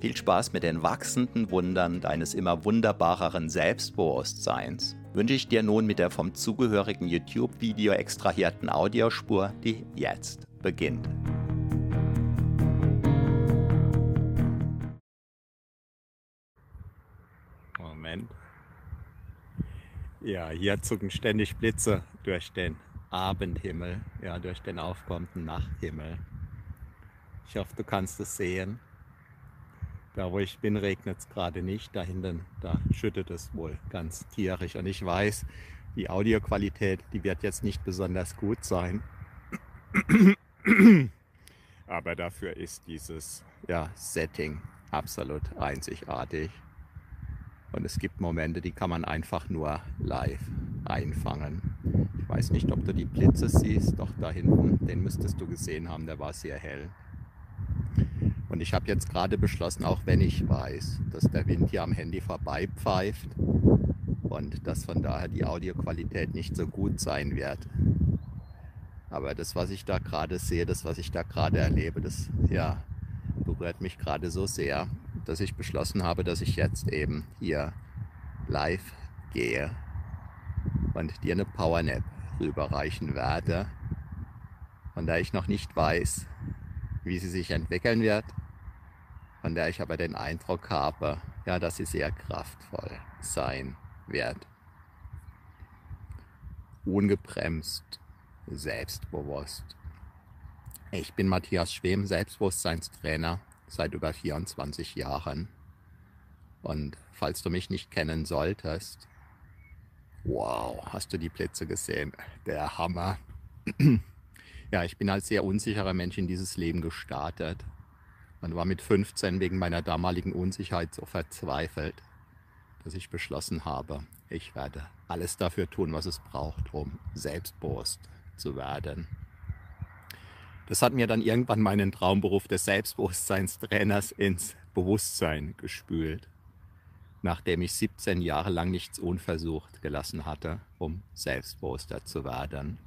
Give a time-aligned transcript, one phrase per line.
[0.00, 5.98] Viel Spaß mit den wachsenden Wundern deines immer wunderbareren Selbstbewusstseins wünsche ich dir nun mit
[5.98, 11.06] der vom zugehörigen YouTube-Video extrahierten Audiospur, die jetzt beginnt.
[17.78, 18.30] Moment.
[20.22, 22.76] Ja, hier zucken ständig Blitze durch den
[23.10, 26.16] Abendhimmel, ja, durch den aufkommenden Nachthimmel.
[27.46, 28.80] Ich hoffe, du kannst es sehen.
[30.14, 31.94] Da wo ich bin, regnet es gerade nicht.
[31.94, 34.76] Da hinten, da schüttet es wohl ganz tierisch.
[34.76, 35.46] Und ich weiß,
[35.96, 39.02] die Audioqualität, die wird jetzt nicht besonders gut sein.
[41.86, 44.60] Aber dafür ist dieses ja, Setting
[44.90, 46.50] absolut einzigartig.
[47.72, 50.40] Und es gibt Momente, die kann man einfach nur live
[50.84, 51.62] einfangen.
[52.20, 55.88] Ich weiß nicht, ob du die Blitze siehst, doch da hinten, den müsstest du gesehen
[55.88, 56.88] haben, der war sehr hell.
[58.60, 61.92] Und ich habe jetzt gerade beschlossen, auch wenn ich weiß, dass der Wind hier am
[61.92, 63.30] Handy vorbei pfeift
[64.22, 67.58] und dass von daher die Audioqualität nicht so gut sein wird.
[69.08, 72.84] Aber das, was ich da gerade sehe, das, was ich da gerade erlebe, das ja,
[73.46, 74.88] berührt mich gerade so sehr,
[75.24, 77.72] dass ich beschlossen habe, dass ich jetzt eben hier
[78.46, 78.92] live
[79.32, 79.70] gehe
[80.92, 82.02] und dir eine Powernap
[82.38, 83.68] rüberreichen werde,
[84.92, 86.26] von der ich noch nicht weiß,
[87.04, 88.26] wie sie sich entwickeln wird,
[89.40, 92.90] von der ich aber den Eindruck habe, ja, dass sie sehr kraftvoll
[93.20, 93.76] sein
[94.06, 94.46] wird.
[96.84, 98.00] Ungebremst,
[98.46, 99.64] selbstbewusst.
[100.90, 105.48] Ich bin Matthias Schwem, Selbstbewusstseinstrainer seit über 24 Jahren.
[106.62, 109.08] Und falls du mich nicht kennen solltest,
[110.24, 112.12] wow, hast du die Blitze gesehen?
[112.44, 113.18] Der Hammer.
[114.72, 117.64] ja, ich bin als sehr unsicherer Mensch in dieses Leben gestartet
[118.40, 121.94] und war mit 15 wegen meiner damaligen Unsicherheit so verzweifelt,
[122.84, 128.00] dass ich beschlossen habe, ich werde alles dafür tun, was es braucht, um selbstbewusst
[128.36, 129.06] zu werden.
[130.66, 136.28] Das hat mir dann irgendwann meinen Traumberuf des Selbstbewusstseinstrainers ins Bewusstsein gespült,
[137.22, 142.78] nachdem ich 17 Jahre lang nichts unversucht gelassen hatte, um selbstbewusster zu werden.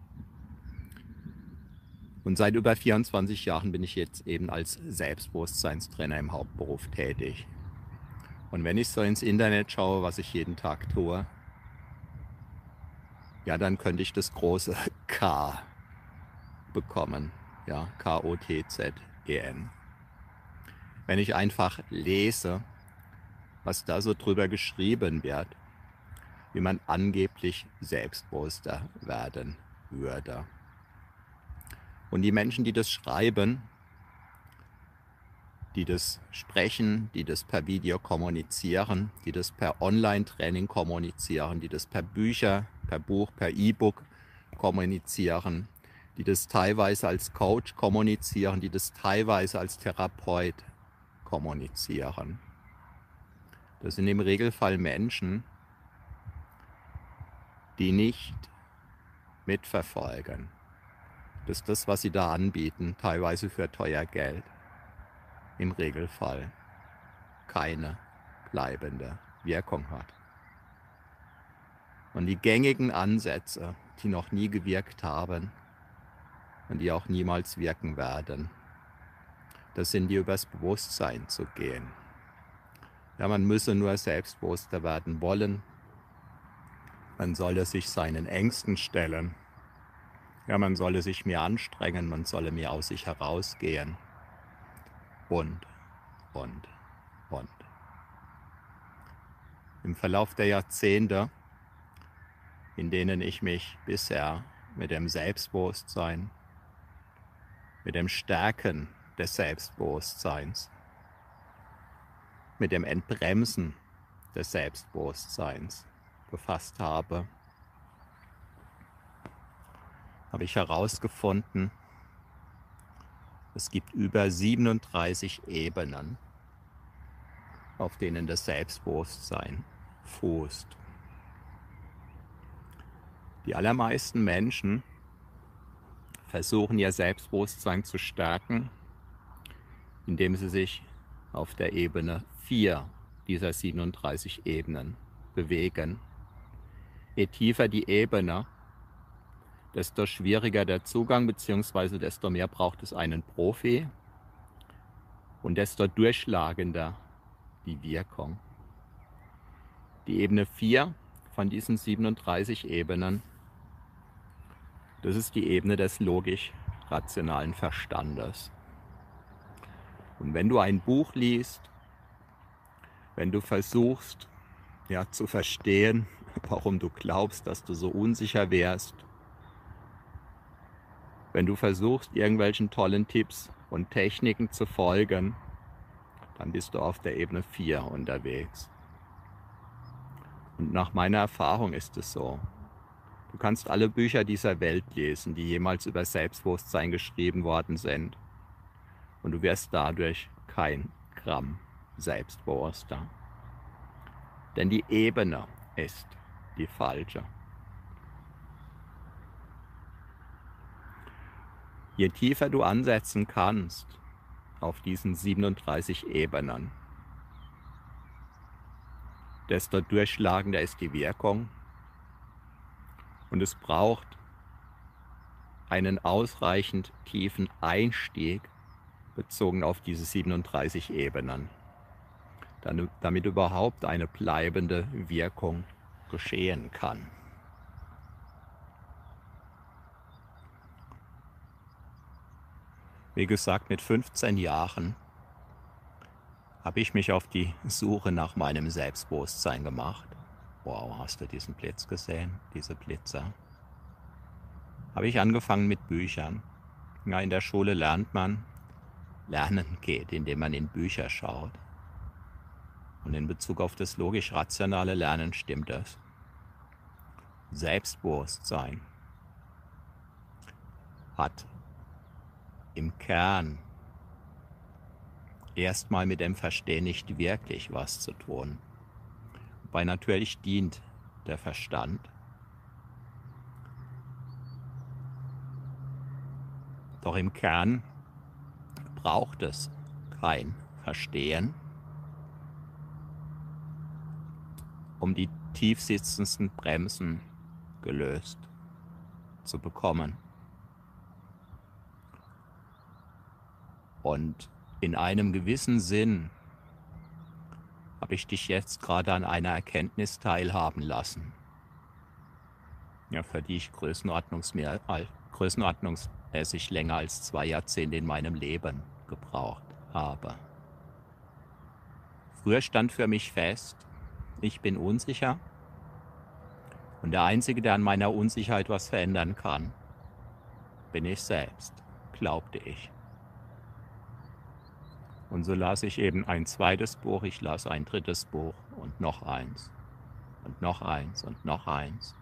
[2.24, 7.48] Und seit über 24 Jahren bin ich jetzt eben als Selbstbewusstseinstrainer im Hauptberuf tätig.
[8.52, 11.26] Und wenn ich so ins Internet schaue, was ich jeden Tag tue,
[13.46, 14.76] ja, dann könnte ich das große
[15.08, 15.62] K
[16.74, 17.32] bekommen
[17.66, 19.70] ja, K-O-T-Z-E-N.
[21.06, 22.64] Wenn ich einfach lese,
[23.64, 25.48] was da so drüber geschrieben wird,
[26.54, 29.58] wie man angeblich selbstbewusster werden
[29.90, 30.46] würde.
[32.14, 33.64] Und die Menschen, die das schreiben,
[35.74, 41.88] die das sprechen, die das per Video kommunizieren, die das per Online-Training kommunizieren, die das
[41.88, 44.04] per Bücher, per Buch, per E-Book
[44.60, 45.68] kommunizieren,
[46.16, 50.64] die das teilweise als Coach kommunizieren, die das teilweise als Therapeut
[51.24, 52.38] kommunizieren.
[53.80, 55.44] Das sind im Regelfall Menschen,
[57.80, 58.36] die nicht
[59.48, 60.50] mitverfolgen,
[61.48, 64.44] dass das, was sie da anbieten, teilweise für teuer Geld,
[65.58, 66.52] im Regelfall
[67.48, 67.98] keine
[68.52, 70.14] bleibende Wirkung hat.
[72.14, 75.52] Und die gängigen Ansätze, die noch nie gewirkt haben,
[76.70, 78.50] und die auch niemals wirken werden.
[79.76, 81.88] Das sind die übers Bewusstsein zu gehen.
[83.18, 85.62] Ja, man müsse nur selbstbewusster werden wollen.
[87.18, 89.36] Man solle sich seinen Ängsten stellen.
[90.48, 93.98] Ja, man solle sich mehr anstrengen, man solle mehr aus sich herausgehen.
[95.30, 95.60] Und,
[96.34, 96.68] und,
[97.30, 97.50] und.
[99.84, 101.30] Im Verlauf der Jahrzehnte,
[102.76, 104.44] in denen ich mich bisher
[104.76, 106.30] mit dem Selbstbewusstsein
[107.84, 108.88] mit dem Stärken
[109.18, 110.70] des Selbstbewusstseins,
[112.60, 113.74] mit dem Entbremsen
[114.36, 115.86] des Selbstbewusstseins
[116.32, 117.28] befasst habe,
[120.34, 121.70] habe ich herausgefunden,
[123.54, 126.18] es gibt über 37 Ebenen,
[127.78, 129.64] auf denen das Selbstbewusstsein
[130.04, 130.68] fußt.
[133.46, 134.82] Die allermeisten Menschen
[136.26, 138.72] versuchen ihr Selbstbewusstsein zu stärken,
[140.08, 140.84] indem sie sich
[141.32, 142.90] auf der Ebene 4
[143.28, 144.98] dieser 37 Ebenen
[145.36, 146.00] bewegen.
[147.16, 148.48] Je tiefer die Ebene,
[149.74, 153.88] desto schwieriger der Zugang, beziehungsweise desto mehr braucht es einen Profi
[155.42, 156.96] und desto durchschlagender
[157.66, 158.40] die Wirkung.
[160.08, 160.94] Die Ebene 4
[161.36, 163.24] von diesen 37 Ebenen
[165.04, 168.52] das ist die Ebene des logisch-rationalen Verstandes.
[170.18, 171.62] Und wenn du ein Buch liest,
[173.18, 174.30] wenn du versuchst
[174.88, 176.08] ja, zu verstehen,
[176.48, 178.96] warum du glaubst, dass du so unsicher wärst,
[181.34, 185.36] wenn du versuchst, irgendwelchen tollen Tipps und Techniken zu folgen,
[186.38, 188.70] dann bist du auf der Ebene 4 unterwegs.
[190.58, 192.40] Und nach meiner Erfahrung ist es so.
[193.32, 198.16] Du kannst alle Bücher dieser Welt lesen, die jemals über Selbstbewusstsein geschrieben worden sind.
[199.24, 201.58] Und du wirst dadurch kein Gramm
[201.98, 203.08] selbstbewusster.
[204.56, 206.08] Denn die Ebene ist
[206.58, 207.24] die falsche.
[211.96, 213.88] Je tiefer du ansetzen kannst
[214.60, 216.72] auf diesen 37 Ebenen,
[219.50, 221.50] desto durchschlagender ist die Wirkung
[223.30, 224.08] und es braucht
[225.70, 228.42] einen ausreichend tiefen Einstieg
[229.16, 231.50] bezogen auf diese 37 Ebenen,
[233.02, 235.64] damit überhaupt eine bleibende Wirkung
[236.10, 237.08] geschehen kann.
[243.16, 244.96] Wie gesagt, mit 15 Jahren
[246.64, 250.08] habe ich mich auf die Suche nach meinem Selbstbewusstsein gemacht.
[250.64, 252.40] Wow, hast du diesen Blitz gesehen?
[252.56, 253.34] Diese Blitze.
[254.96, 256.42] Habe ich angefangen mit Büchern.
[257.06, 258.44] Ja, in der Schule lernt man.
[259.28, 261.52] Lernen geht, indem man in Bücher schaut.
[263.06, 266.00] Und in Bezug auf das logisch-rationale Lernen stimmt das.
[267.52, 268.82] Selbstbewusstsein
[271.16, 271.46] hat
[272.76, 273.60] im Kern
[275.56, 278.58] erstmal mit dem Verstehen nicht wirklich was zu tun.
[279.64, 280.82] Wobei natürlich dient
[281.26, 282.10] der Verstand.
[287.02, 287.84] Doch im Kern
[288.96, 289.70] braucht es
[290.22, 291.54] kein Verstehen,
[295.00, 297.20] um die tiefsitzendsten Bremsen
[297.82, 298.40] gelöst
[299.44, 300.18] zu bekommen.
[304.04, 304.50] Und
[304.82, 306.30] in einem gewissen Sinn
[308.02, 311.32] habe ich dich jetzt gerade an einer Erkenntnis teilhaben lassen,
[313.10, 320.36] ja, für die ich größenordnungsmäßig länger als zwei Jahrzehnte in meinem Leben gebraucht habe.
[322.44, 323.78] Früher stand für mich fest,
[324.42, 325.40] ich bin unsicher
[327.04, 329.74] und der Einzige, der an meiner Unsicherheit was verändern kann,
[330.94, 331.74] bin ich selbst,
[332.14, 332.93] glaubte ich.
[335.34, 339.24] Und so las ich eben ein zweites Buch, ich las ein drittes Buch und noch
[339.24, 339.72] eins
[340.44, 342.16] und noch eins und noch eins.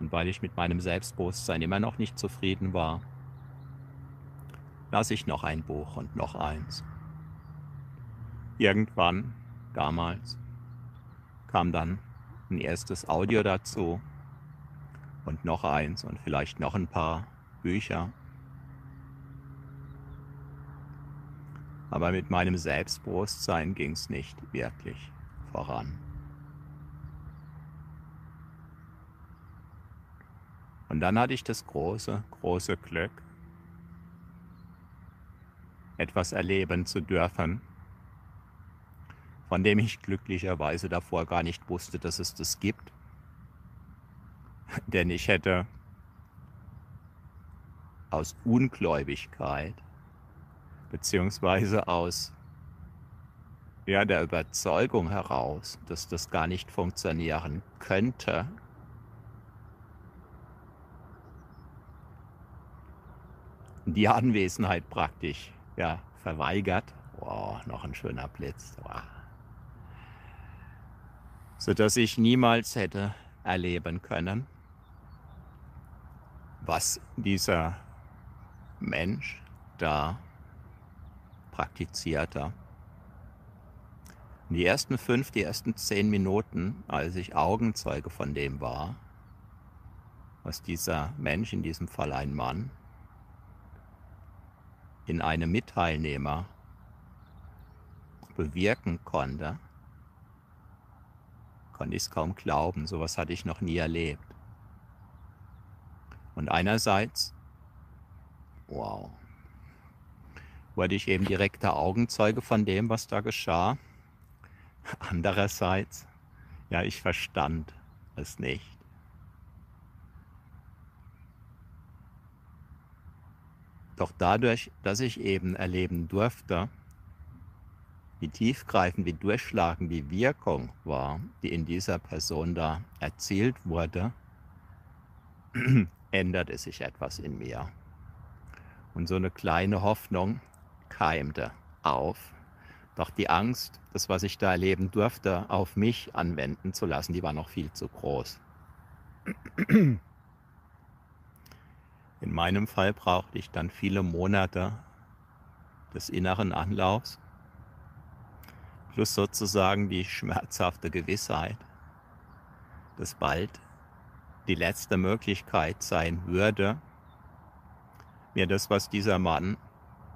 [0.00, 3.00] Und weil ich mit meinem Selbstbewusstsein immer noch nicht zufrieden war,
[4.90, 6.82] las ich noch ein Buch und noch eins.
[8.58, 9.34] Irgendwann,
[9.72, 10.36] damals,
[11.46, 12.00] kam dann
[12.50, 14.00] ein erstes Audio dazu
[15.26, 17.28] und noch eins und vielleicht noch ein paar
[17.62, 18.10] Bücher.
[21.94, 25.12] Aber mit meinem Selbstbewusstsein ging es nicht wirklich
[25.52, 25.96] voran.
[30.88, 33.12] Und dann hatte ich das große, große Glück,
[35.96, 37.60] etwas erleben zu dürfen,
[39.48, 42.92] von dem ich glücklicherweise davor gar nicht wusste, dass es das gibt.
[44.88, 45.64] Denn ich hätte
[48.10, 49.80] aus Ungläubigkeit
[50.94, 52.32] beziehungsweise aus
[53.84, 58.46] ja, der Überzeugung heraus, dass das gar nicht funktionieren könnte,
[63.86, 66.94] die Anwesenheit praktisch ja, verweigert.
[67.18, 68.76] Wow, noch ein schöner Blitz.
[68.84, 69.02] Wow.
[71.58, 74.46] Sodass ich niemals hätte erleben können,
[76.60, 77.78] was dieser
[78.78, 79.42] Mensch
[79.78, 80.20] da
[81.54, 82.52] praktizierter.
[84.50, 88.96] Die ersten fünf, die ersten zehn Minuten, als ich Augenzeuge von dem war,
[90.42, 92.70] was dieser Mensch, in diesem Fall ein Mann,
[95.06, 96.46] in einem Mitteilnehmer
[98.36, 99.58] bewirken konnte,
[101.72, 102.86] konnte ich es kaum glauben.
[102.86, 104.24] Sowas hatte ich noch nie erlebt.
[106.34, 107.32] Und einerseits,
[108.66, 109.10] wow,
[110.74, 113.78] wurde ich eben direkter Augenzeuge von dem, was da geschah.
[114.98, 116.06] Andererseits,
[116.70, 117.72] ja, ich verstand
[118.16, 118.74] es nicht.
[123.96, 126.68] Doch dadurch, dass ich eben erleben durfte,
[128.20, 134.12] wie tiefgreifend, wie durchschlagend die Wirkung war, die in dieser Person da erzielt wurde,
[136.10, 137.68] änderte sich etwas in mir.
[138.94, 140.40] Und so eine kleine Hoffnung,
[140.98, 141.50] keimte
[141.82, 142.18] auf.
[142.94, 147.22] Doch die Angst, das, was ich da erleben durfte, auf mich anwenden zu lassen, die
[147.22, 148.40] war noch viel zu groß.
[149.68, 150.00] In
[152.20, 154.72] meinem Fall brauchte ich dann viele Monate
[155.92, 157.18] des inneren Anlaufs,
[158.94, 161.56] plus sozusagen die schmerzhafte Gewissheit,
[162.96, 163.50] dass bald
[164.46, 166.80] die letzte Möglichkeit sein würde,
[168.34, 169.56] mir das, was dieser Mann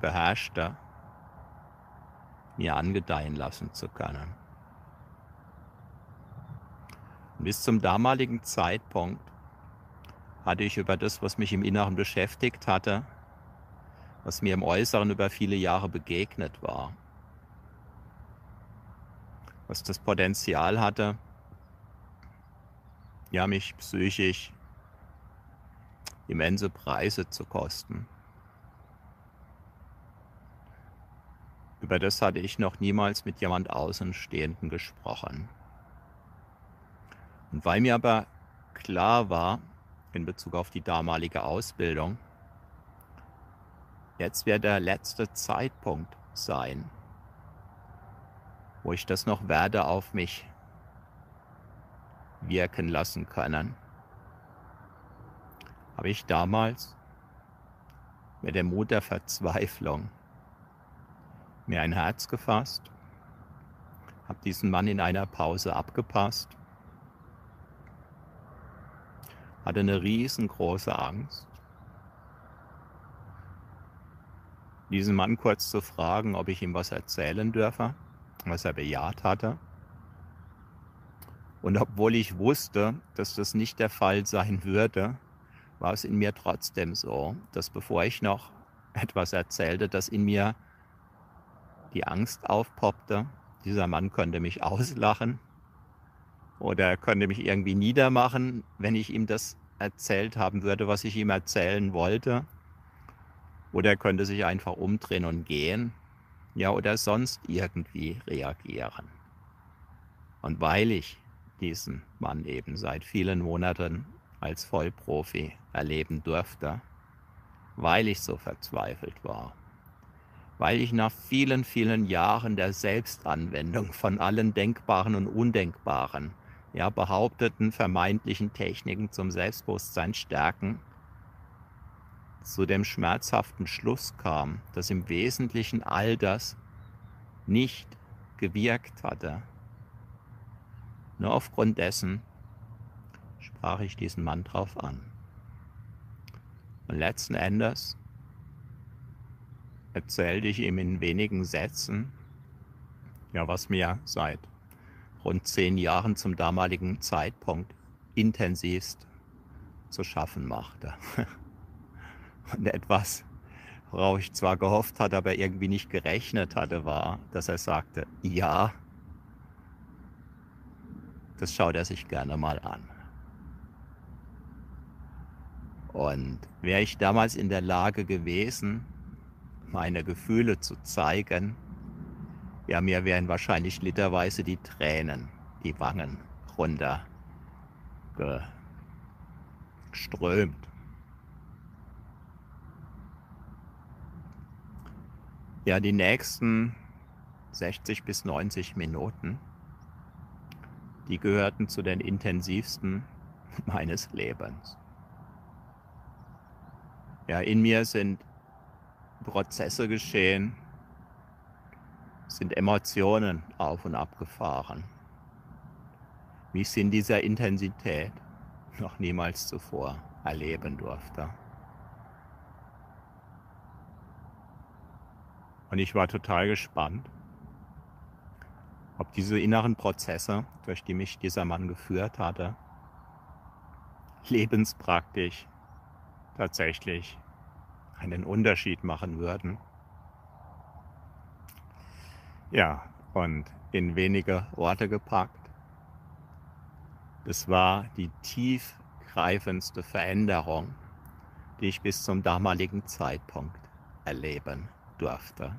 [0.00, 0.76] beherrschter
[2.56, 4.34] mir angedeihen lassen zu können.
[7.38, 9.22] Und bis zum damaligen Zeitpunkt
[10.44, 13.04] hatte ich über das, was mich im Inneren beschäftigt hatte,
[14.24, 16.92] was mir im Äußeren über viele Jahre begegnet war,
[19.68, 21.16] was das Potenzial hatte,
[23.30, 24.52] ja, mich psychisch
[26.28, 28.06] immense Preise zu kosten.
[31.80, 35.48] Über das hatte ich noch niemals mit jemand Außenstehenden gesprochen.
[37.52, 38.26] Und weil mir aber
[38.74, 39.60] klar war,
[40.12, 42.18] in Bezug auf die damalige Ausbildung,
[44.18, 46.90] jetzt wird der letzte Zeitpunkt sein,
[48.82, 50.48] wo ich das noch werde auf mich
[52.40, 53.74] wirken lassen können,
[55.96, 56.96] habe ich damals
[58.42, 60.10] mit dem Mut der Verzweiflung
[61.68, 62.82] mir ein Herz gefasst,
[64.28, 66.48] habe diesen Mann in einer Pause abgepasst,
[69.64, 71.46] hatte eine riesengroße Angst,
[74.90, 77.94] diesen Mann kurz zu fragen, ob ich ihm was erzählen dürfe,
[78.46, 79.58] was er bejaht hatte.
[81.60, 85.18] Und obwohl ich wusste, dass das nicht der Fall sein würde,
[85.78, 88.52] war es in mir trotzdem so, dass bevor ich noch
[88.94, 90.54] etwas erzählte, dass in mir
[91.98, 93.26] die Angst aufpoppte,
[93.64, 95.40] dieser Mann könnte mich auslachen
[96.60, 101.16] oder er könnte mich irgendwie niedermachen, wenn ich ihm das erzählt haben würde, was ich
[101.16, 102.44] ihm erzählen wollte.
[103.72, 105.92] Oder er könnte sich einfach umdrehen und gehen.
[106.54, 109.08] Ja, oder sonst irgendwie reagieren.
[110.40, 111.20] Und weil ich
[111.60, 114.06] diesen Mann eben seit vielen Monaten
[114.38, 116.80] als Vollprofi erleben durfte,
[117.74, 119.52] weil ich so verzweifelt war,
[120.58, 126.32] weil ich nach vielen, vielen Jahren der Selbstanwendung von allen denkbaren und undenkbaren,
[126.72, 130.80] ja behaupteten vermeintlichen Techniken zum Selbstbewusstsein stärken,
[132.42, 136.56] zu dem schmerzhaften Schluss kam, dass im Wesentlichen all das
[137.46, 137.88] nicht
[138.38, 139.42] gewirkt hatte.
[141.18, 142.22] Nur aufgrund dessen
[143.38, 145.00] sprach ich diesen Mann drauf an.
[146.86, 147.96] Und letzten Endes
[149.98, 152.12] erzählte ich ihm in wenigen Sätzen,
[153.32, 154.38] ja, was mir seit
[155.24, 157.74] rund zehn Jahren zum damaligen Zeitpunkt
[158.14, 159.08] intensivst
[159.90, 160.94] zu schaffen machte.
[162.56, 163.24] Und etwas,
[163.90, 168.72] worauf ich zwar gehofft hatte, aber irgendwie nicht gerechnet hatte, war, dass er sagte, ja,
[171.38, 172.88] das schaut er sich gerne mal an.
[175.92, 178.84] Und wäre ich damals in der Lage gewesen,
[179.72, 181.56] meine Gefühle zu zeigen,
[182.66, 185.28] ja, mir wären wahrscheinlich literweise die Tränen,
[185.64, 186.18] die Wangen
[186.58, 187.04] runter
[189.90, 190.68] geströmt.
[195.64, 196.74] Ja, die nächsten
[197.52, 199.38] 60 bis 90 Minuten,
[201.08, 203.04] die gehörten zu den intensivsten
[203.66, 204.76] meines Lebens.
[207.28, 208.20] Ja, in mir sind
[209.28, 210.56] Prozesse geschehen,
[212.28, 214.84] sind Emotionen auf und ab gefahren,
[216.52, 218.12] wie ich sie in dieser Intensität
[218.78, 221.28] noch niemals zuvor erleben durfte.
[225.70, 227.10] Und ich war total gespannt,
[228.98, 232.56] ob diese inneren Prozesse, durch die mich dieser Mann geführt hatte,
[234.28, 235.46] lebenspraktisch
[236.36, 237.18] tatsächlich
[237.98, 239.58] einen Unterschied machen würden.
[242.50, 242.82] Ja,
[243.12, 245.50] und in wenige Worte gepackt.
[247.26, 250.74] Es war die tiefgreifendste Veränderung,
[251.60, 253.58] die ich bis zum damaligen Zeitpunkt
[254.04, 255.58] erleben durfte.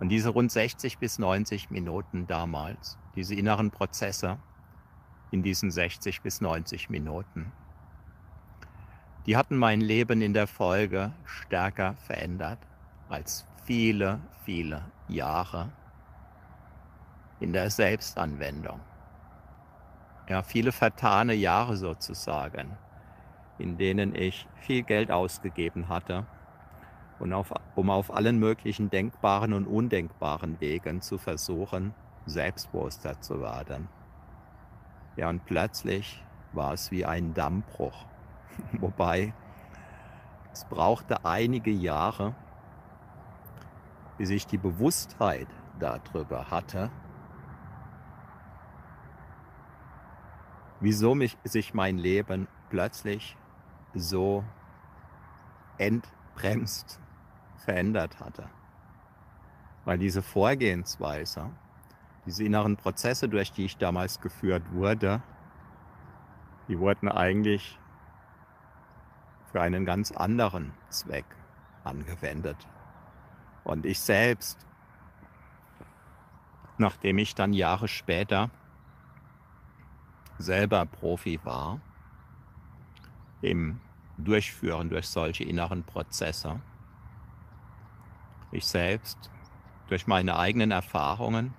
[0.00, 4.38] Und diese rund 60 bis 90 Minuten damals, diese inneren Prozesse
[5.30, 7.52] in diesen 60 bis 90 Minuten,
[9.28, 12.58] die hatten mein Leben in der Folge stärker verändert
[13.10, 15.70] als viele, viele Jahre
[17.38, 18.80] in der Selbstanwendung.
[20.30, 22.78] Ja, viele vertane Jahre sozusagen,
[23.58, 26.24] in denen ich viel Geld ausgegeben hatte,
[27.18, 31.92] und auf, um auf allen möglichen denkbaren und undenkbaren Wegen zu versuchen,
[32.24, 33.88] selbstbewusster zu werden.
[35.16, 38.07] Ja, und plötzlich war es wie ein Dammbruch.
[38.80, 39.32] Wobei
[40.52, 42.34] es brauchte einige Jahre,
[44.16, 46.90] bis ich die Bewusstheit darüber hatte,
[50.80, 53.36] wieso mich, sich mein Leben plötzlich
[53.94, 54.44] so
[55.78, 57.00] entbremst
[57.56, 58.48] verändert hatte.
[59.84, 61.50] Weil diese Vorgehensweise,
[62.26, 65.22] diese inneren Prozesse, durch die ich damals geführt wurde,
[66.68, 67.78] die wurden eigentlich
[69.50, 71.24] für einen ganz anderen Zweck
[71.84, 72.56] angewendet.
[73.64, 74.66] Und ich selbst,
[76.76, 78.50] nachdem ich dann Jahre später
[80.38, 81.80] selber Profi war,
[83.40, 83.80] im
[84.18, 86.60] Durchführen durch solche inneren Prozesse,
[88.50, 89.30] ich selbst
[89.88, 91.54] durch meine eigenen Erfahrungen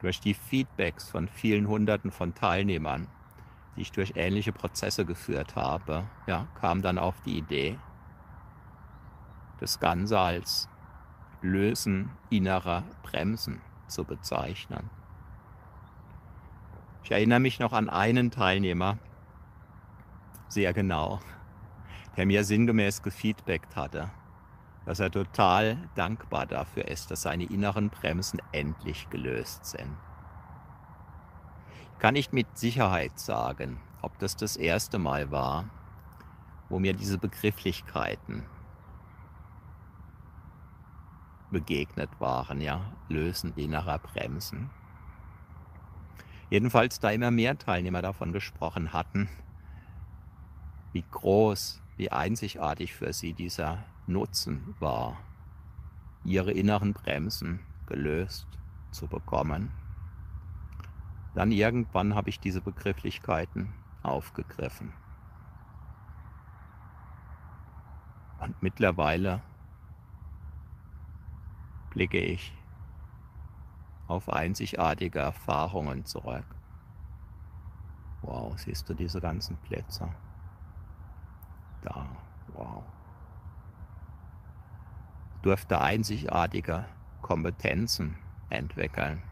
[0.00, 3.08] durch die Feedbacks von vielen Hunderten von Teilnehmern,
[3.76, 7.78] die ich durch ähnliche Prozesse geführt habe, ja, kam dann auf die Idee,
[9.60, 10.68] das Ganze als
[11.42, 14.90] Lösen innerer Bremsen zu bezeichnen.
[17.02, 18.98] Ich erinnere mich noch an einen Teilnehmer
[20.48, 21.20] sehr genau,
[22.16, 24.10] der mir sinngemäß gefeedbackt hatte,
[24.84, 29.96] dass er total dankbar dafür ist, dass seine inneren Bremsen endlich gelöst sind.
[31.96, 35.70] Ich kann nicht mit Sicherheit sagen, ob das das erste Mal war,
[36.68, 38.44] wo mir diese Begrifflichkeiten
[41.50, 44.68] begegnet waren, ja, Lösen innerer Bremsen.
[46.50, 49.30] Jedenfalls, da immer mehr Teilnehmer davon gesprochen hatten,
[50.92, 55.16] wie groß, wie einzigartig für sie dieser Nutzen war,
[56.24, 58.46] ihre inneren Bremsen gelöst
[58.90, 59.72] zu bekommen.
[61.36, 64.94] Dann irgendwann habe ich diese Begrifflichkeiten aufgegriffen.
[68.40, 69.42] Und mittlerweile
[71.90, 72.56] blicke ich
[74.08, 76.46] auf einzigartige Erfahrungen zurück.
[78.22, 80.08] Wow, siehst du diese ganzen Plätze?
[81.82, 82.06] Da,
[82.54, 82.82] wow.
[85.34, 86.86] Ich durfte einzigartige
[87.20, 88.16] Kompetenzen
[88.48, 89.22] entwickeln.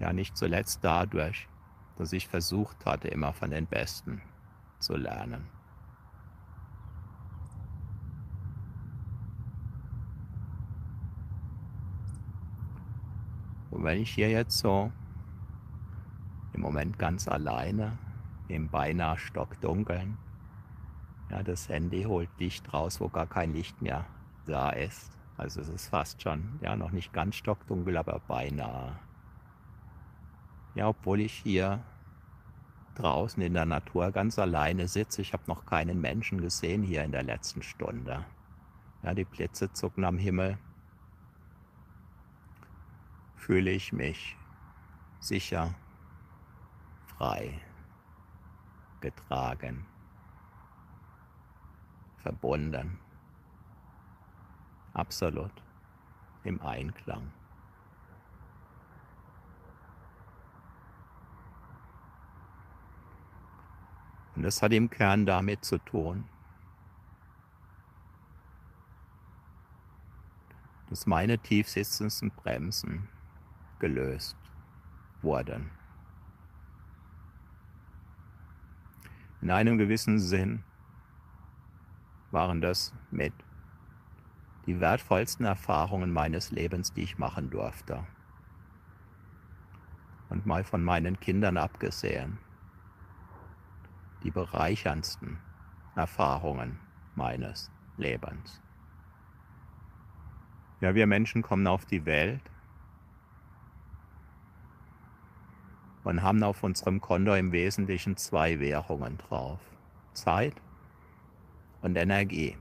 [0.00, 1.48] Ja, nicht zuletzt dadurch,
[1.96, 4.22] dass ich versucht hatte, immer von den Besten
[4.78, 5.46] zu lernen.
[13.70, 14.92] Und wenn ich hier jetzt so
[16.52, 17.98] im Moment ganz alleine
[18.48, 20.16] im beinahe stockdunkeln,
[21.30, 24.06] ja, das Handy holt Licht raus, wo gar kein Licht mehr
[24.46, 25.12] da ist.
[25.36, 28.98] Also es ist fast schon, ja, noch nicht ganz stockdunkel, aber beinahe.
[30.74, 31.82] Ja, obwohl ich hier
[32.94, 35.22] draußen in der Natur ganz alleine sitze.
[35.22, 38.24] Ich habe noch keinen Menschen gesehen hier in der letzten Stunde.
[39.02, 40.58] Ja, die Blitze zucken am Himmel
[43.36, 44.36] fühle ich mich
[45.20, 45.74] sicher,
[47.06, 47.58] frei,
[49.00, 49.86] getragen,
[52.18, 52.98] verbunden,
[54.92, 55.52] absolut
[56.44, 57.32] im Einklang.
[64.38, 66.22] Und das hat im Kern damit zu tun,
[70.88, 73.08] dass meine tief sitzenden Bremsen
[73.80, 74.36] gelöst
[75.22, 75.72] wurden.
[79.40, 80.62] In einem gewissen Sinn
[82.30, 83.34] waren das mit
[84.66, 88.06] die wertvollsten Erfahrungen meines Lebens, die ich machen durfte.
[90.28, 92.38] Und mal von meinen Kindern abgesehen,
[94.22, 95.38] die bereicherndsten
[95.94, 96.78] Erfahrungen
[97.14, 98.62] meines Lebens.
[100.80, 102.42] Ja, wir Menschen kommen auf die Welt
[106.04, 109.60] und haben auf unserem Konto im Wesentlichen zwei Währungen drauf.
[110.14, 110.54] Zeit
[111.82, 112.56] und Energie.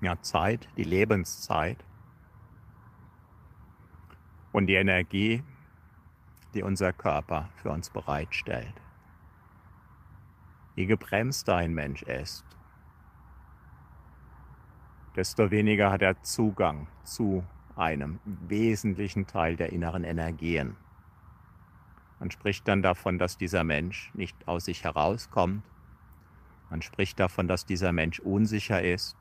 [0.00, 1.84] Ja, Zeit, die Lebenszeit
[4.50, 5.44] und die Energie,
[6.54, 8.81] die unser Körper für uns bereitstellt.
[10.74, 12.44] Je gebremster ein Mensch ist,
[15.16, 17.44] desto weniger hat er Zugang zu
[17.76, 20.76] einem wesentlichen Teil der inneren Energien.
[22.20, 25.62] Man spricht dann davon, dass dieser Mensch nicht aus sich herauskommt.
[26.70, 29.16] Man spricht davon, dass dieser Mensch unsicher ist.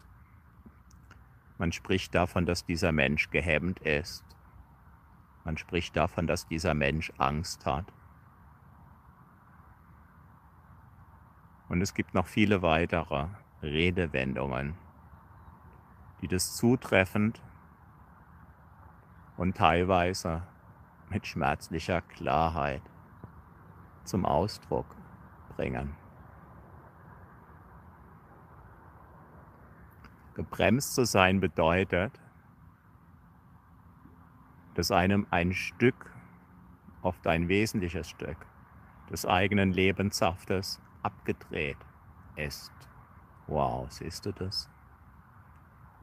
[1.58, 4.24] Man spricht davon, dass dieser Mensch gehemmt ist.
[5.44, 7.92] Man spricht davon, dass dieser Mensch Angst hat.
[11.72, 13.28] Und es gibt noch viele weitere
[13.64, 14.76] Redewendungen,
[16.20, 17.42] die das zutreffend
[19.38, 20.44] und teilweise
[21.10, 22.82] mit schmerzlicher Klarheit
[24.04, 24.98] zum Ausdruck
[25.56, 25.96] bringen.
[30.34, 32.20] Gebremst zu sein bedeutet,
[34.74, 36.14] dass einem ein Stück,
[37.02, 38.46] oft ein wesentliches Stück,
[39.10, 41.78] des eigenen Lebenssaftes abgedreht
[42.36, 42.72] ist.
[43.48, 44.70] Wow, siehst du das?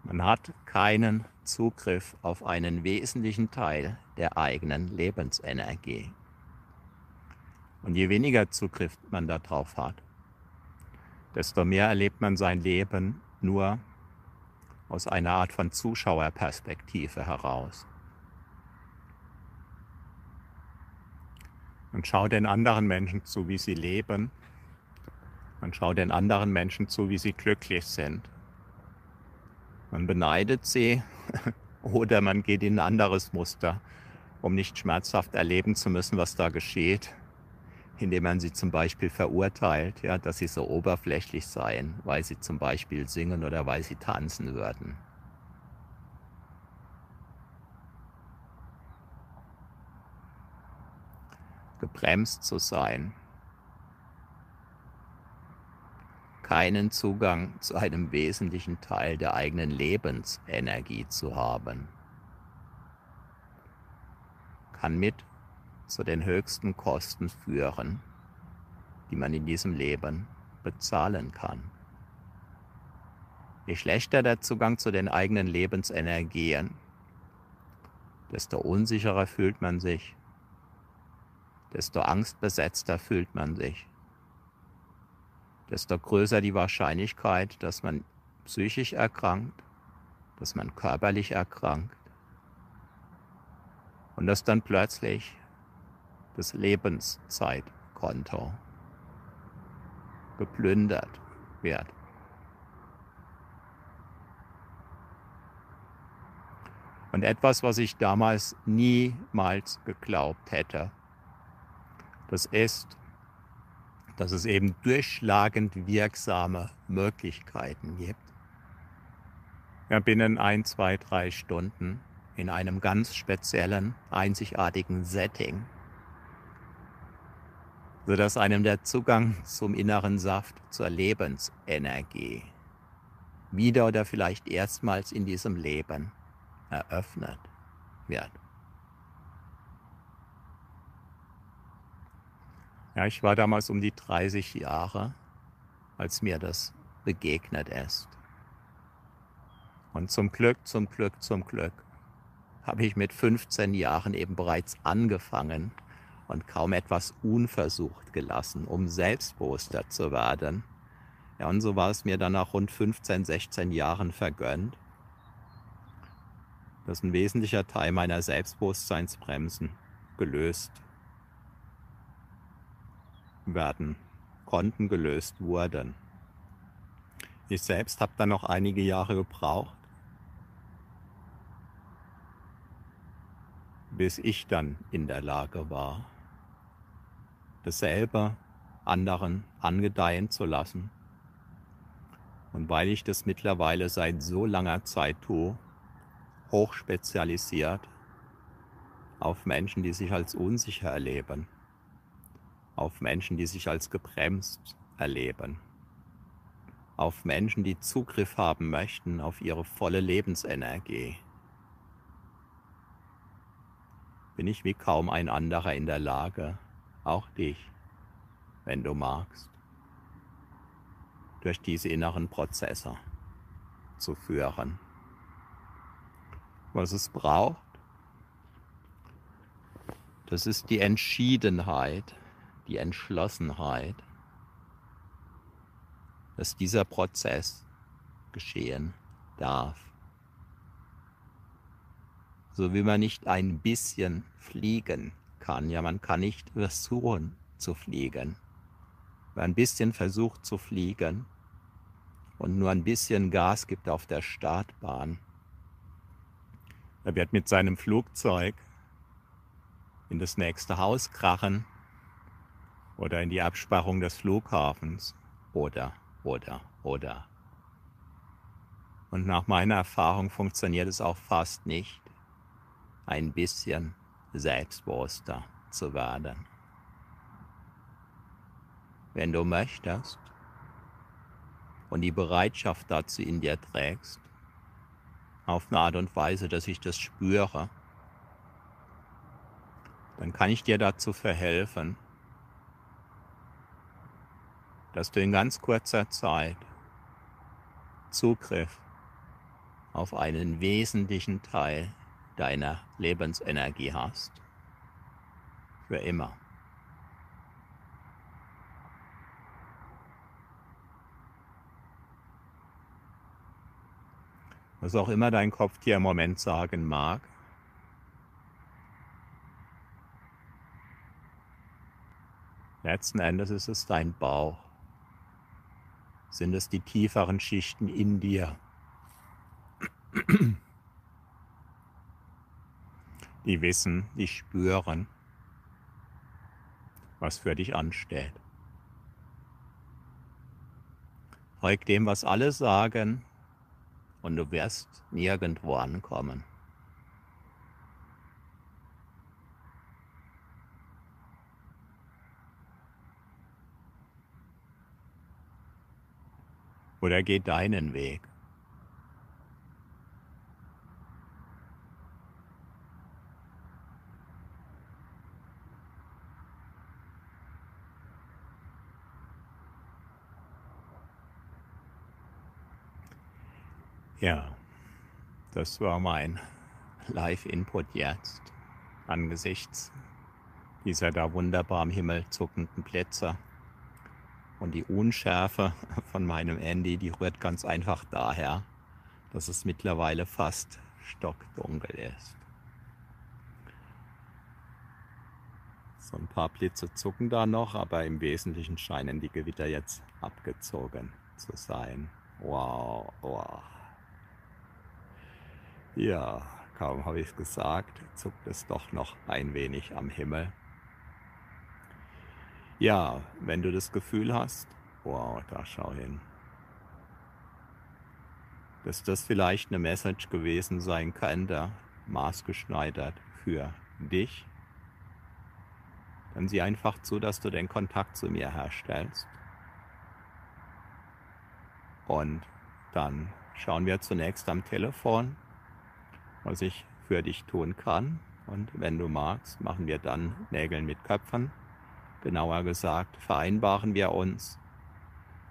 [0.05, 6.13] Man hat keinen Zugriff auf einen wesentlichen Teil der eigenen Lebensenergie.
[7.83, 10.03] Und je weniger Zugriff man darauf hat,
[11.35, 13.79] desto mehr erlebt man sein Leben nur
[14.89, 17.87] aus einer Art von Zuschauerperspektive heraus.
[21.93, 24.31] Man schaut den anderen Menschen zu, wie sie leben.
[25.61, 28.29] Man schaut den anderen Menschen zu, wie sie glücklich sind.
[29.91, 31.03] Man beneidet sie
[31.83, 33.81] oder man geht in ein anderes Muster,
[34.41, 37.15] um nicht schmerzhaft erleben zu müssen, was da geschieht,
[37.99, 42.59] indem man sie zum Beispiel verurteilt, ja, dass sie so oberflächlich seien, weil sie zum
[42.59, 44.97] Beispiel singen oder weil sie tanzen würden.
[51.81, 53.13] Gebremst zu sein,
[56.49, 61.89] keinen Zugang zu einem wesentlichen Teil der eigenen Lebensenergie zu haben,
[64.73, 65.27] kann mit
[65.89, 68.01] zu den höchsten Kosten führen,
[69.11, 70.27] die man in diesem Leben
[70.63, 71.71] bezahlen kann.
[73.67, 76.71] Je schlechter der Zugang zu den eigenen Lebensenergien,
[78.33, 80.17] desto unsicherer fühlt man sich,
[81.75, 83.87] desto angstbesetzter fühlt man sich
[85.71, 88.05] desto größer die Wahrscheinlichkeit, dass man
[88.45, 89.63] psychisch erkrankt,
[90.39, 91.97] dass man körperlich erkrankt
[94.17, 95.37] und dass dann plötzlich
[96.37, 98.53] das Lebenszeitkonto
[100.39, 101.21] geplündert
[101.63, 101.87] wird.
[107.11, 110.91] Und etwas, was ich damals niemals geglaubt hätte,
[112.29, 112.97] das ist,
[114.19, 118.21] dass es eben durchschlagend wirksame Möglichkeiten gibt.
[119.89, 122.01] Ja, binnen ein, zwei, drei Stunden
[122.37, 125.65] in einem ganz speziellen, einzigartigen Setting,
[128.07, 132.43] sodass einem der Zugang zum inneren Saft, zur Lebensenergie
[133.51, 136.13] wieder oder vielleicht erstmals in diesem Leben
[136.71, 137.39] eröffnet
[138.09, 138.31] wird.
[142.99, 145.15] Ja, ich war damals um die 30 Jahre,
[145.99, 148.09] als mir das begegnet ist.
[149.93, 151.73] Und zum Glück, zum Glück, zum Glück
[152.65, 155.71] habe ich mit 15 Jahren eben bereits angefangen
[156.27, 160.65] und kaum etwas unversucht gelassen, um selbstbewusster zu werden.
[161.39, 164.77] Ja, und so war es mir dann nach rund 15, 16 Jahren vergönnt,
[166.85, 169.71] dass ein wesentlicher Teil meiner Selbstbewusstseinsbremsen
[170.17, 170.73] gelöst
[173.55, 173.97] werden
[174.47, 175.95] konnten, gelöst wurden.
[177.49, 179.77] Ich selbst habe dann noch einige Jahre gebraucht,
[183.91, 186.05] bis ich dann in der Lage war,
[187.65, 188.37] dasselbe
[188.85, 190.91] anderen angedeihen zu lassen.
[192.53, 195.59] Und weil ich das mittlerweile seit so langer Zeit tue,
[196.51, 197.81] hochspezialisiert
[199.21, 201.47] auf Menschen, die sich als unsicher erleben,
[202.79, 205.59] auf Menschen, die sich als gebremst erleben,
[206.97, 211.17] auf Menschen, die Zugriff haben möchten auf ihre volle Lebensenergie.
[214.37, 216.59] Bin ich wie kaum ein anderer in der Lage,
[217.05, 217.59] auch dich,
[218.65, 219.51] wenn du magst,
[221.41, 222.97] durch diese inneren Prozesse
[223.99, 224.79] zu führen.
[226.73, 227.59] Was es braucht,
[230.27, 232.15] das ist die Entschiedenheit,
[232.69, 233.97] die Entschlossenheit,
[236.37, 237.65] dass dieser Prozess
[238.33, 238.95] geschehen
[239.39, 239.79] darf.
[242.53, 245.71] So wie man nicht ein bisschen fliegen kann.
[245.71, 248.37] Ja, man kann nicht versuchen zu fliegen.
[249.35, 251.27] Wer ein bisschen versucht zu fliegen
[252.39, 255.19] und nur ein bisschen Gas gibt auf der Startbahn,
[257.05, 258.55] er wird mit seinem Flugzeug
[260.11, 261.65] in das nächste Haus krachen
[262.99, 265.15] oder in die Absperrung des Flughafens
[265.55, 267.27] oder, oder, oder.
[269.11, 272.03] Und nach meiner Erfahrung funktioniert es auch fast nicht,
[273.07, 273.95] ein bisschen
[274.35, 276.45] selbstbewusster zu werden.
[279.15, 280.19] Wenn du möchtest
[281.89, 284.21] und die Bereitschaft dazu in dir trägst,
[285.47, 287.71] auf eine Art und Weise, dass ich das spüre,
[290.19, 291.97] dann kann ich dir dazu verhelfen,
[294.93, 296.57] dass du in ganz kurzer Zeit
[298.11, 298.81] Zugriff
[299.93, 301.93] auf einen wesentlichen Teil
[302.37, 304.33] deiner Lebensenergie hast.
[305.89, 306.37] Für immer.
[314.81, 317.21] Was auch immer dein Kopf dir im Moment sagen mag,
[322.85, 324.68] Letzten Endes ist es dein Bauch.
[326.31, 328.57] Sind es die tieferen Schichten in dir,
[333.45, 335.07] die wissen, die spüren,
[337.19, 338.33] was für dich ansteht.
[341.61, 343.25] Folg dem, was alle sagen,
[344.23, 346.45] und du wirst nirgendwo ankommen.
[357.01, 358.21] Oder geh deinen Weg.
[374.21, 374.57] Ja,
[375.53, 376.41] das war mein
[377.09, 378.43] Live-Input jetzt
[379.07, 379.93] angesichts
[380.85, 383.37] dieser da wunderbar am Himmel zuckenden Plätze.
[384.61, 385.73] Und die Unschärfe
[386.13, 388.63] von meinem Handy, die rührt ganz einfach daher,
[389.33, 392.37] dass es mittlerweile fast stockdunkel ist.
[395.99, 401.13] So ein paar Blitze zucken da noch, aber im Wesentlichen scheinen die Gewitter jetzt abgezogen
[401.37, 402.09] zu sein.
[402.41, 403.63] Wow, wow.
[405.97, 406.43] Ja,
[406.79, 410.53] kaum habe ich es gesagt, zuckt es doch noch ein wenig am Himmel.
[412.79, 414.69] Ja, wenn du das Gefühl hast,
[415.05, 416.21] wow, da schau hin,
[418.85, 421.71] dass das vielleicht eine Message gewesen sein könnte,
[422.07, 423.15] maßgeschneidert
[423.45, 424.47] für dich,
[426.35, 429.27] dann sieh einfach zu, dass du den Kontakt zu mir herstellst.
[432.07, 432.43] Und
[432.93, 435.37] dann schauen wir zunächst am Telefon
[436.49, 438.21] was ich für dich tun kann.
[438.47, 441.51] Und wenn du magst, machen wir dann Nägel mit Köpfen.
[442.23, 444.59] Genauer gesagt, vereinbaren wir uns,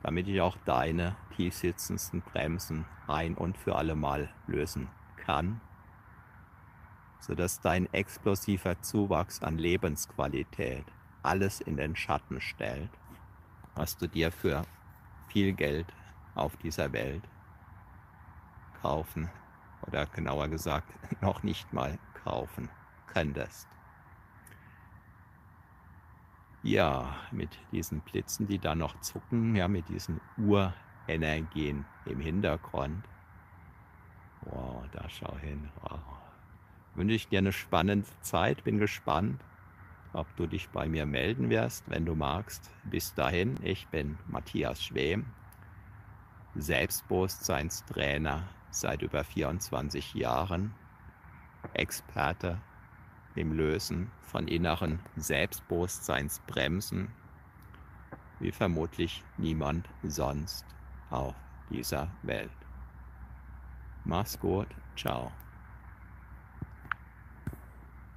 [0.04, 5.62] damit ich auch deine tiefsitzendsten Bremsen ein und für alle Mal lösen kann,
[7.20, 10.86] sodass dein explosiver Zuwachs an Lebensqualität
[11.24, 12.90] alles in den Schatten stellt,
[13.76, 14.64] was du dir für
[15.28, 15.88] viel Geld
[16.36, 17.24] auf dieser Welt
[18.82, 19.30] kaufen
[19.86, 20.88] oder genauer gesagt
[21.22, 22.70] noch nicht mal kaufen
[23.08, 23.68] könntest.
[26.68, 33.06] Ja, mit diesen Blitzen, die da noch zucken, ja, mit diesen Urenergien im Hintergrund.
[34.42, 35.70] Wow, da schau hin.
[35.80, 36.02] Wow.
[36.94, 39.42] Wünsche ich dir eine spannende Zeit, bin gespannt,
[40.12, 42.70] ob du dich bei mir melden wirst, wenn du magst.
[42.84, 45.26] Bis dahin, ich bin Matthias Schwem,
[46.56, 50.74] Selbstbewusstseinstrainer seit über 24 Jahren
[51.72, 52.60] Experte
[53.38, 57.10] im Lösen von inneren Selbstbewusstseinsbremsen,
[58.40, 60.66] wie vermutlich niemand sonst
[61.10, 61.36] auf
[61.70, 62.52] dieser Welt.
[64.04, 65.32] Mach's gut, ciao.